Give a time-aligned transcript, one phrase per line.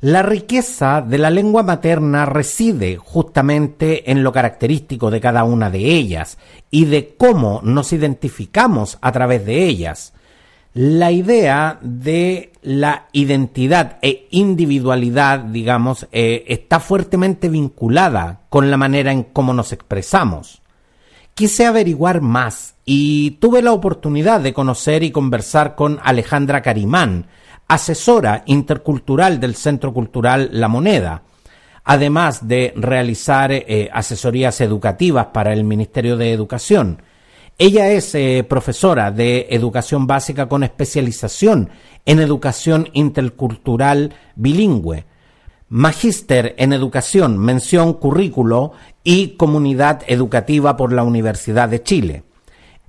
[0.00, 5.78] La riqueza de la lengua materna reside justamente en lo característico de cada una de
[5.78, 6.38] ellas
[6.70, 10.14] y de cómo nos identificamos a través de ellas
[10.72, 19.12] la idea de la identidad e individualidad, digamos, eh, está fuertemente vinculada con la manera
[19.12, 20.62] en cómo nos expresamos.
[21.34, 27.26] Quise averiguar más y tuve la oportunidad de conocer y conversar con Alejandra Carimán,
[27.66, 31.22] asesora intercultural del Centro Cultural La Moneda,
[31.84, 37.02] además de realizar eh, asesorías educativas para el Ministerio de Educación.
[37.62, 41.68] Ella es eh, profesora de educación básica con especialización
[42.06, 45.04] en educación intercultural bilingüe.
[45.68, 48.72] Magíster en Educación, mención currículo
[49.04, 52.22] y Comunidad Educativa por la Universidad de Chile.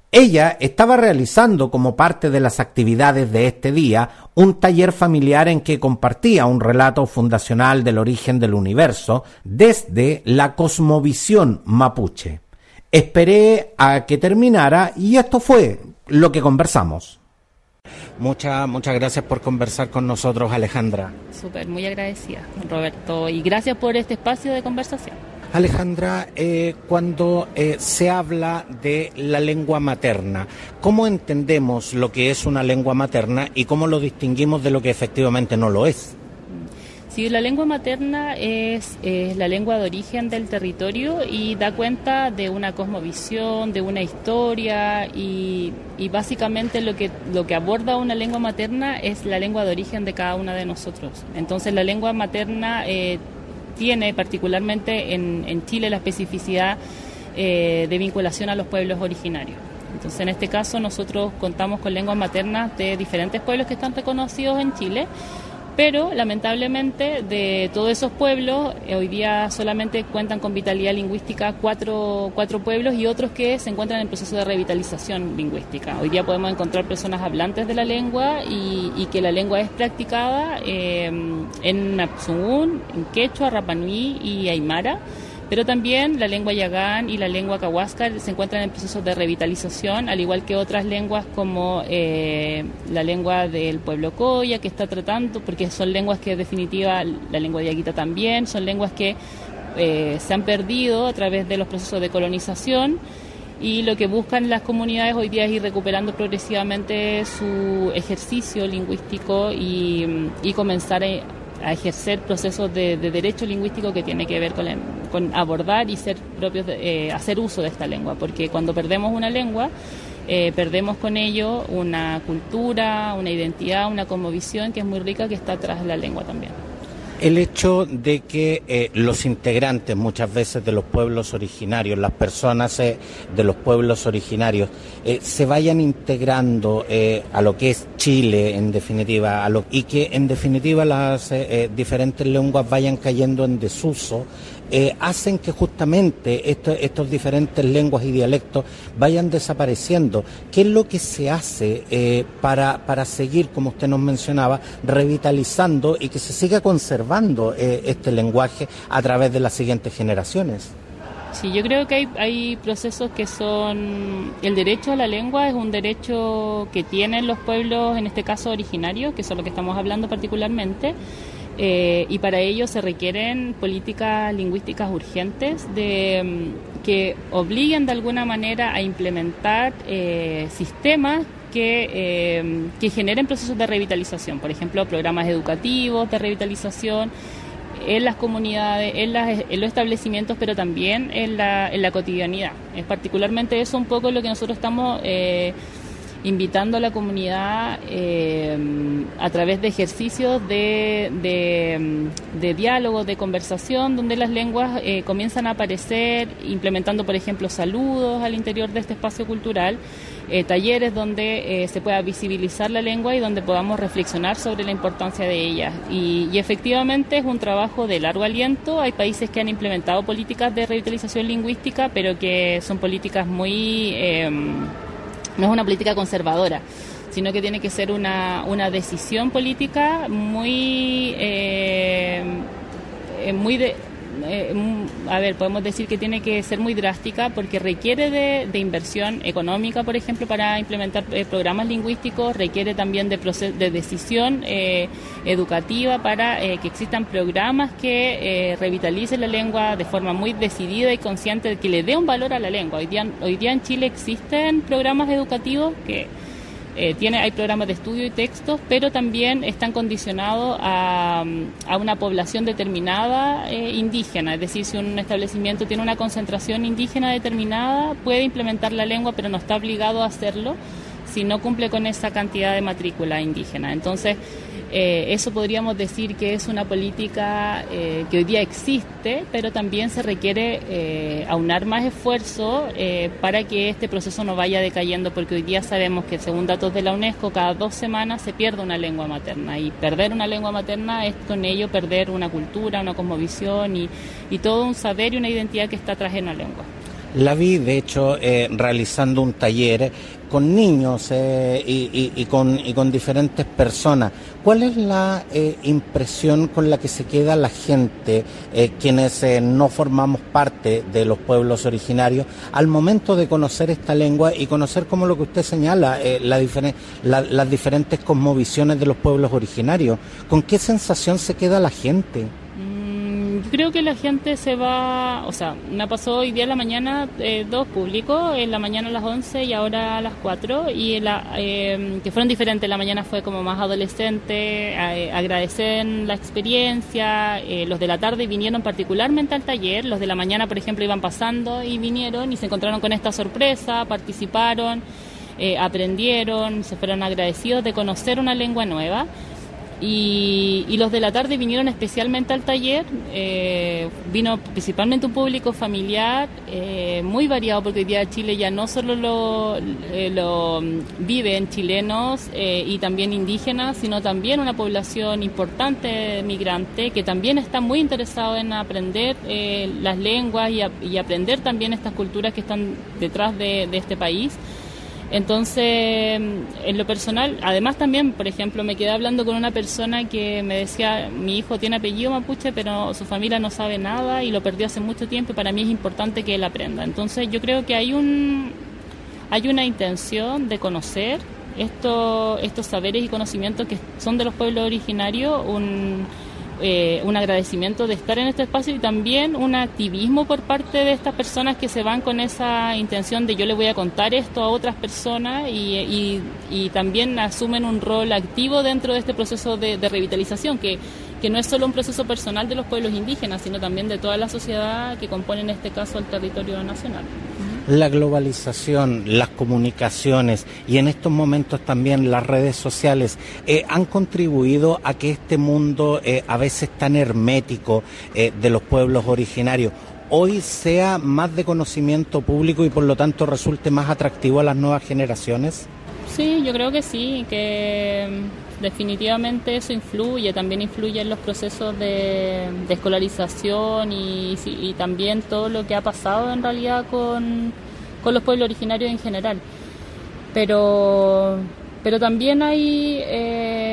[0.10, 5.60] Ella estaba realizando como parte de las actividades de este día un taller familiar en
[5.60, 12.40] que compartía un relato fundacional del origen del universo desde la cosmovisión mapuche.
[12.92, 17.22] Esperé a que terminara y esto fue lo que conversamos.
[18.20, 21.14] Muchas, muchas gracias por conversar con nosotros, Alejandra.
[21.32, 25.16] Súper, muy agradecida, Roberto, y gracias por este espacio de conversación.
[25.54, 30.48] Alejandra, eh, cuando eh, se habla de la lengua materna,
[30.82, 34.90] ¿cómo entendemos lo que es una lengua materna y cómo lo distinguimos de lo que
[34.90, 36.16] efectivamente no lo es?
[37.14, 42.50] Sí, la lengua materna es, la lengua de origen del territorio y da cuenta de
[42.50, 45.74] una cosmovisión, de una historia y,
[46.10, 50.14] básicamente lo que, lo que aborda una lengua materna es la lengua de origen de
[50.14, 51.12] cada una de nosotros.
[51.36, 53.20] Entonces la lengua materna eh,
[53.78, 56.78] tiene particularmente en, Chile la especificidad
[57.36, 59.58] eh, de vinculación a los pueblos originarios.
[59.94, 64.58] Entonces, en este caso, nosotros contamos con lenguas maternas de diferentes pueblos que están reconocidos
[64.62, 65.08] en Chile
[65.76, 72.32] pero lamentablemente de todos esos pueblos eh, hoy día solamente cuentan con vitalidad lingüística cuatro,
[72.36, 75.98] cuatro pueblos y otros que se encuentran en proceso de revitalización lingüística.
[76.02, 80.60] Hoy día podemos encontrar personas hablantes de la lengua y, que la lengua es practicada
[80.66, 81.12] eh,
[81.64, 85.00] en Napsungún, en Quechua, Rapanui y Aymara
[85.52, 90.08] pero también la lengua yagán y la lengua cahuasca se encuentran en procesos de revitalización,
[90.08, 95.42] al igual que otras lenguas como eh, la lengua del pueblo Coya, que está tratando,
[95.42, 99.18] porque son lenguas que en definitiva, la lengua yaguita también, son lenguas que
[99.76, 102.98] eh, se han perdido a través de los procesos de colonización
[103.60, 109.52] y lo que buscan las comunidades hoy día es ir recuperando progresivamente su ejercicio lingüístico
[109.52, 114.66] y, comenzar a ejercer procesos de, derecho lingüístico que tiene que ver con,
[115.34, 119.70] abordar y ser propios eh, hacer uso de esta lengua, porque cuando perdemos una lengua,
[120.28, 125.36] eh, perdemos con ello una cultura, una identidad, una conmovisión que es muy rica que
[125.36, 126.52] está atrás de la lengua también.
[127.20, 132.78] El hecho de que eh, los integrantes muchas veces de los pueblos originarios, las personas
[132.78, 134.70] de los pueblos originarios,
[135.06, 136.84] eh, se vayan integrando
[137.32, 141.32] a lo que es Chile en definitiva, a lo, y que en definitiva las
[141.76, 144.26] diferentes lenguas vayan cayendo en desuso
[144.72, 148.64] eh, hacen que justamente estos diferentes lenguas y dialectos
[148.98, 150.24] vayan desapareciendo.
[150.52, 155.98] ¿Qué es lo que se hace eh, para, para seguir, como usted nos mencionaba, revitalizando
[156.00, 160.72] y que se siga conservando eh, este lenguaje a través de las siguientes generaciones?
[161.34, 164.34] Sí, yo creo que hay, hay procesos que son...
[164.42, 168.52] El derecho a la lengua es un derecho que tienen los pueblos, en este caso
[168.52, 170.94] originarios, que son lo que estamos hablando particularmente,
[171.64, 178.26] eh, y para ello se requieren políticas lingüísticas urgentes de, mm, que obliguen de alguna
[178.26, 181.24] manera a implementar eh, sistemas
[181.54, 182.44] que, eh,
[182.80, 187.12] que generen procesos de revitalización, por ejemplo, programas educativos de revitalización
[187.86, 192.54] en las comunidades, en, en los establecimientos, pero también en la, en la cotidianidad.
[192.76, 195.00] Es particularmente eso un poco lo que nosotros estamos
[196.24, 198.58] invitando a la comunidad eh,
[199.20, 201.12] a través de ejercicios de,
[202.40, 208.24] de, diálogo, de conversación, donde las lenguas eh, comienzan a aparecer, implementando, por ejemplo, saludos
[208.24, 209.78] al interior de este espacio cultural,
[210.30, 215.26] eh, talleres donde se pueda visibilizar la lengua y donde podamos reflexionar sobre la importancia
[215.26, 215.74] de ella.
[215.90, 218.80] Y, y efectivamente es un trabajo de largo aliento.
[218.80, 223.96] Hay países que han implementado políticas de revitalización lingüística, pero que son políticas muy
[225.38, 226.62] no es una política conservadora,
[227.10, 232.24] sino que tiene que ser una, una decisión política muy, eh,
[233.22, 233.76] eh, muy de,
[234.24, 234.54] eh,
[235.10, 239.84] a ver, podemos decir que tiene que ser muy drástica porque requiere de, inversión económica,
[239.84, 244.88] por ejemplo, para implementar eh, programas lingüísticos, requiere también de, de decisión eh,
[245.26, 251.56] educativa para que existan programas que revitalicen la lengua de forma muy decidida y consciente,
[251.58, 252.80] que le dé un valor a la lengua.
[252.80, 256.08] Hoy día, hoy día en Chile existen programas educativos que
[256.76, 261.26] eh, tiene, hay programas de estudio y textos, pero también están condicionados a,
[261.80, 264.36] una población determinada eh, indígena.
[264.36, 269.30] Es decir, si un establecimiento tiene una concentración indígena determinada, puede implementar la lengua, pero
[269.30, 270.56] no está obligado a hacerlo
[271.12, 273.74] si no cumple con esa cantidad de matrícula indígena.
[273.74, 274.18] Entonces,
[274.74, 279.90] eh, eso podríamos decir que es una política eh, que hoy día existe, pero también
[279.90, 282.68] se requiere eh, aunar más esfuerzo
[283.20, 286.82] para que este proceso no vaya decayendo, porque hoy día sabemos que según datos de
[286.82, 291.06] la UNESCO, cada dos semanas se pierde una lengua materna y perder una lengua materna
[291.06, 293.90] es con ello perder una cultura, una cosmovisión y,
[294.42, 296.64] todo un saber y una identidad que está atrás de una lengua.
[297.16, 298.18] La vi, de hecho,
[298.50, 299.92] realizando un taller
[300.32, 304.12] con niños eh, y, con, y, con, diferentes personas.
[304.44, 308.24] ¿Cuál es la eh, impresión con la que se queda la gente,
[308.54, 314.34] eh, quienes no formamos parte de los pueblos originarios, al momento de conocer esta lengua
[314.34, 320.00] y conocer, como lo que usted señala, las diferentes cosmovisiones de los pueblos originarios?
[320.30, 322.26] ¿Con qué sensación se queda la gente?
[323.52, 327.10] Creo que la gente se va, o sea, me pasó hoy día en la mañana
[327.20, 331.02] eh, dos públicos, en la mañana a las 11 y ahora a las 4, y
[331.02, 337.42] la, eh, que fueron diferentes, la mañana fue como más adolescente, eh, agradecen la experiencia,
[337.68, 341.02] los de la tarde vinieron particularmente al taller, los de la mañana, por ejemplo, iban
[341.02, 344.82] pasando y vinieron y se encontraron con esta sorpresa, participaron.
[345.60, 349.08] aprendieron, se fueron agradecidos de conocer una lengua nueva
[349.82, 356.30] y, los de la tarde vinieron especialmente al taller, eh, vino principalmente un público familiar
[356.48, 360.62] eh, muy variado porque hoy día Chile ya no solo lo, eh, lo
[361.00, 367.80] viven chilenos y también indígenas, sino también una población importante migrante que también está muy
[367.80, 369.16] interesado en aprender
[369.82, 374.38] las lenguas y, aprender también estas culturas que están detrás de este país.
[375.12, 376.22] Entonces,
[376.64, 380.56] en lo personal, además también, por ejemplo, me quedé hablando con una persona que me
[380.56, 384.68] decía, mi hijo tiene apellido mapuche, pero su familia no sabe nada y lo perdió
[384.68, 386.86] hace mucho tiempo y para mí es importante que él aprenda.
[386.86, 388.54] Entonces, yo creo que hay un
[389.30, 391.20] hay una intención de conocer
[391.58, 396.06] estos estos saberes y conocimientos que son de los pueblos originarios, un
[396.62, 400.94] eh, un agradecimiento de estar en este espacio y también un activismo por parte de
[400.94, 404.44] estas personas que se van con esa intención de yo le voy a contar esto
[404.44, 409.78] a otras personas y, y, también asumen un rol activo dentro de este proceso de,
[409.78, 410.78] de revitalización que,
[411.22, 414.18] que no es solo un proceso personal de los pueblos indígenas, sino también de toda
[414.18, 417.04] la sociedad que compone en este caso el territorio nacional
[417.68, 424.80] la globalización, las comunicaciones y en estos momentos también las redes sociales eh, han contribuido
[424.84, 429.74] a que este mundo eh, a veces tan hermético eh, de los pueblos originarios
[430.10, 434.58] hoy sea más de conocimiento público y por lo tanto resulte más atractivo a las
[434.58, 435.68] nuevas generaciones?
[436.14, 438.10] Sí, yo creo que sí, que
[438.62, 445.76] definitivamente eso influye, también influye en los procesos de, escolarización y, también todo lo que
[445.76, 447.54] ha pasado en realidad con,
[448.06, 449.40] los pueblos originarios en general.
[450.34, 451.38] Pero,
[451.84, 453.02] pero también hay...
[453.04, 453.71] Eh,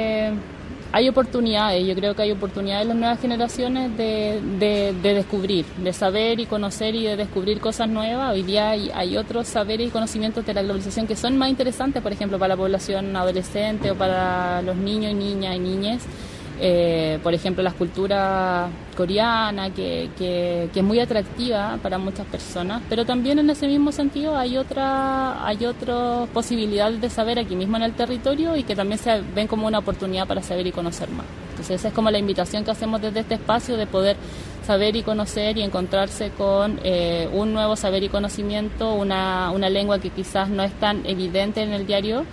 [0.91, 5.93] hay oportunidades, yo creo que hay oportunidades en las nuevas generaciones de, de, descubrir, de
[5.93, 8.33] saber y conocer y de descubrir cosas nuevas.
[8.33, 12.03] Hoy día hay, hay, otros saberes y conocimientos de la globalización que son más interesantes,
[12.03, 16.03] por ejemplo, para la población adolescente o para los niños y niñas y niñas
[16.61, 23.05] eh, por ejemplo, la escultura coreana, que, que, es muy atractiva para muchas personas, pero
[23.05, 27.85] también en ese mismo sentido hay otra hay otras posibilidades de saber aquí mismo en
[27.85, 31.27] el territorio y que también se ven como una oportunidad para saber y conocer más.
[31.51, 34.17] Entonces esa es como la invitación que hacemos desde este espacio de poder
[34.67, 39.99] saber y conocer y encontrarse con eh, un nuevo saber y conocimiento, una, una lengua
[39.99, 42.25] que quizás no es tan evidente en el diario,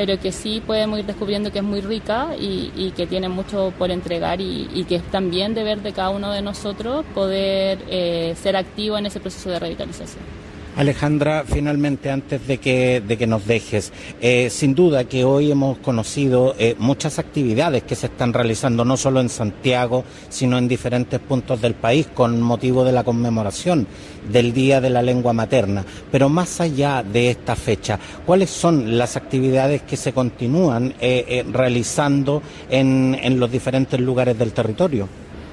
[0.00, 3.90] pero que sí podemos ir descubriendo que es muy rica y, que tiene mucho por
[3.90, 8.96] entregar y, que es también deber de cada uno de nosotros poder eh, ser activo
[8.96, 10.39] en ese proceso de revitalización.
[10.76, 15.78] Alejandra, finalmente, antes de que, de que nos dejes, eh, sin duda que hoy hemos
[15.78, 21.18] conocido eh, muchas actividades que se están realizando, no solo en Santiago, sino en diferentes
[21.20, 23.86] puntos del país, con motivo de la conmemoración
[24.30, 25.84] del Día de la Lengua Materna.
[26.10, 32.42] Pero más allá de esta fecha, ¿cuáles son las actividades que se continúan eh, realizando
[32.70, 35.08] en, en los diferentes lugares del territorio?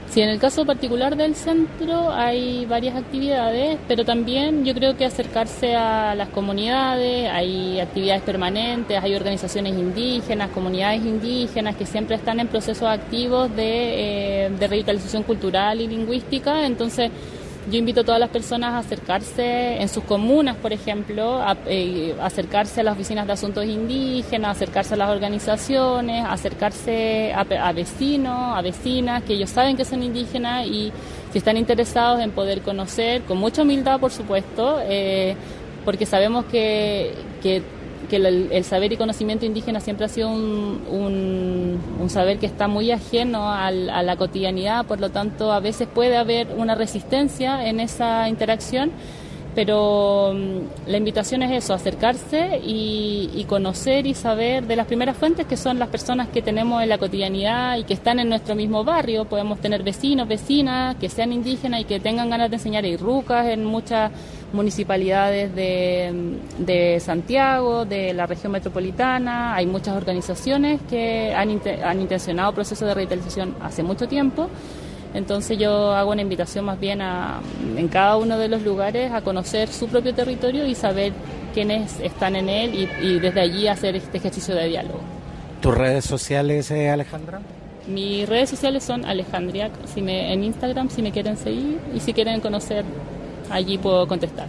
[0.10, 5.06] Sí, en el caso particular del centro hay varias actividades, pero también yo creo que
[5.06, 12.40] acercarse a las comunidades, hay actividades permanentes, hay organizaciones indígenas, comunidades indígenas que siempre están
[12.40, 17.12] en procesos activos de, eh, de revitalización cultural y lingüística, entonces
[17.70, 22.16] yo invito a todas las personas a acercarse en sus comunas, por ejemplo, a, eh,
[22.22, 28.62] acercarse a las oficinas de asuntos indígenas, acercarse a las organizaciones, acercarse a, vecinos, a
[28.62, 30.92] vecinas que ellos saben que son indígenas y
[31.32, 35.36] si están interesados en poder conocer, con mucha humildad, por supuesto, eh,
[35.84, 37.14] porque sabemos que
[38.10, 40.82] que el, saber y conocimiento indígena siempre ha sido un,
[42.00, 46.18] un, saber que está muy ajeno a la cotidianidad, por lo tanto a veces puede
[46.18, 48.92] haber una resistencia en esa interacción
[49.58, 55.48] pero mm, la invitación es eso, acercarse y, conocer y saber de las primeras fuentes
[55.48, 58.84] que son las personas que tenemos en la cotidianidad y que están en nuestro mismo
[58.84, 59.26] barrio.
[59.26, 63.66] Podemos tener vecinos, vecinas que sean indígenas y que tengan ganas de enseñar rucas en
[63.66, 64.12] muchas
[64.54, 69.56] municipalidades de, mm, de, Santiago, de la región metropolitana.
[69.56, 74.52] Hay muchas organizaciones que han, han intencionado procesos de revitalización hace mucho tiempo
[75.14, 77.40] entonces yo hago una invitación más bien a,
[77.76, 81.14] en cada uno de los lugares a conocer su propio territorio y saber
[81.54, 85.00] quiénes están en él y, desde allí hacer este ejercicio de diálogo.
[85.62, 87.40] ¿Tus redes sociales, eh, Alejandra?
[87.88, 92.14] Mis redes sociales son Alejandria, si me, en Instagram si me quieren seguir y si
[92.14, 92.84] quieren conocer,
[93.50, 94.48] allí puedo contestar.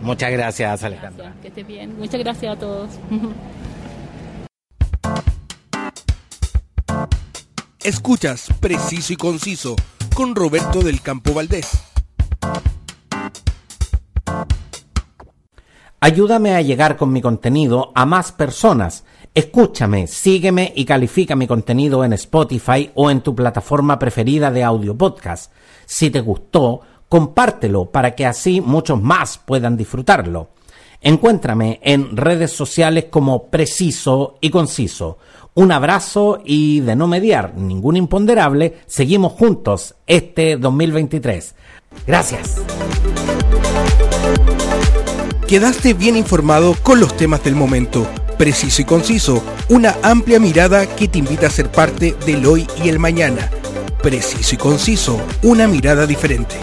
[0.00, 1.34] Muchas gracias, Alejandra.
[1.42, 1.98] que estés bien.
[1.98, 2.88] Muchas gracias a todos.
[7.88, 9.74] Escuchas Preciso y Conciso
[10.14, 11.70] con Roberto del Campo Valdés.
[15.98, 19.04] Ayúdame a llegar con mi contenido a más personas.
[19.34, 24.94] Escúchame, sígueme y califica mi contenido en Spotify o en tu plataforma preferida de audio
[24.94, 25.50] podcast.
[25.86, 30.50] Si te gustó, compártelo para que así muchos más puedan disfrutarlo.
[31.00, 35.16] Encuéntrame en redes sociales como Preciso y Conciso.
[35.58, 41.56] Un abrazo y de no mediar ningún imponderable, seguimos juntos este 2023.
[42.06, 42.62] Gracias.
[45.48, 48.06] Quedaste bien informado con los temas del momento,
[48.38, 52.88] preciso y conciso, una amplia mirada que te invita a ser parte del hoy y
[52.88, 53.50] el mañana.
[54.00, 56.54] Preciso y conciso, una mirada diferente.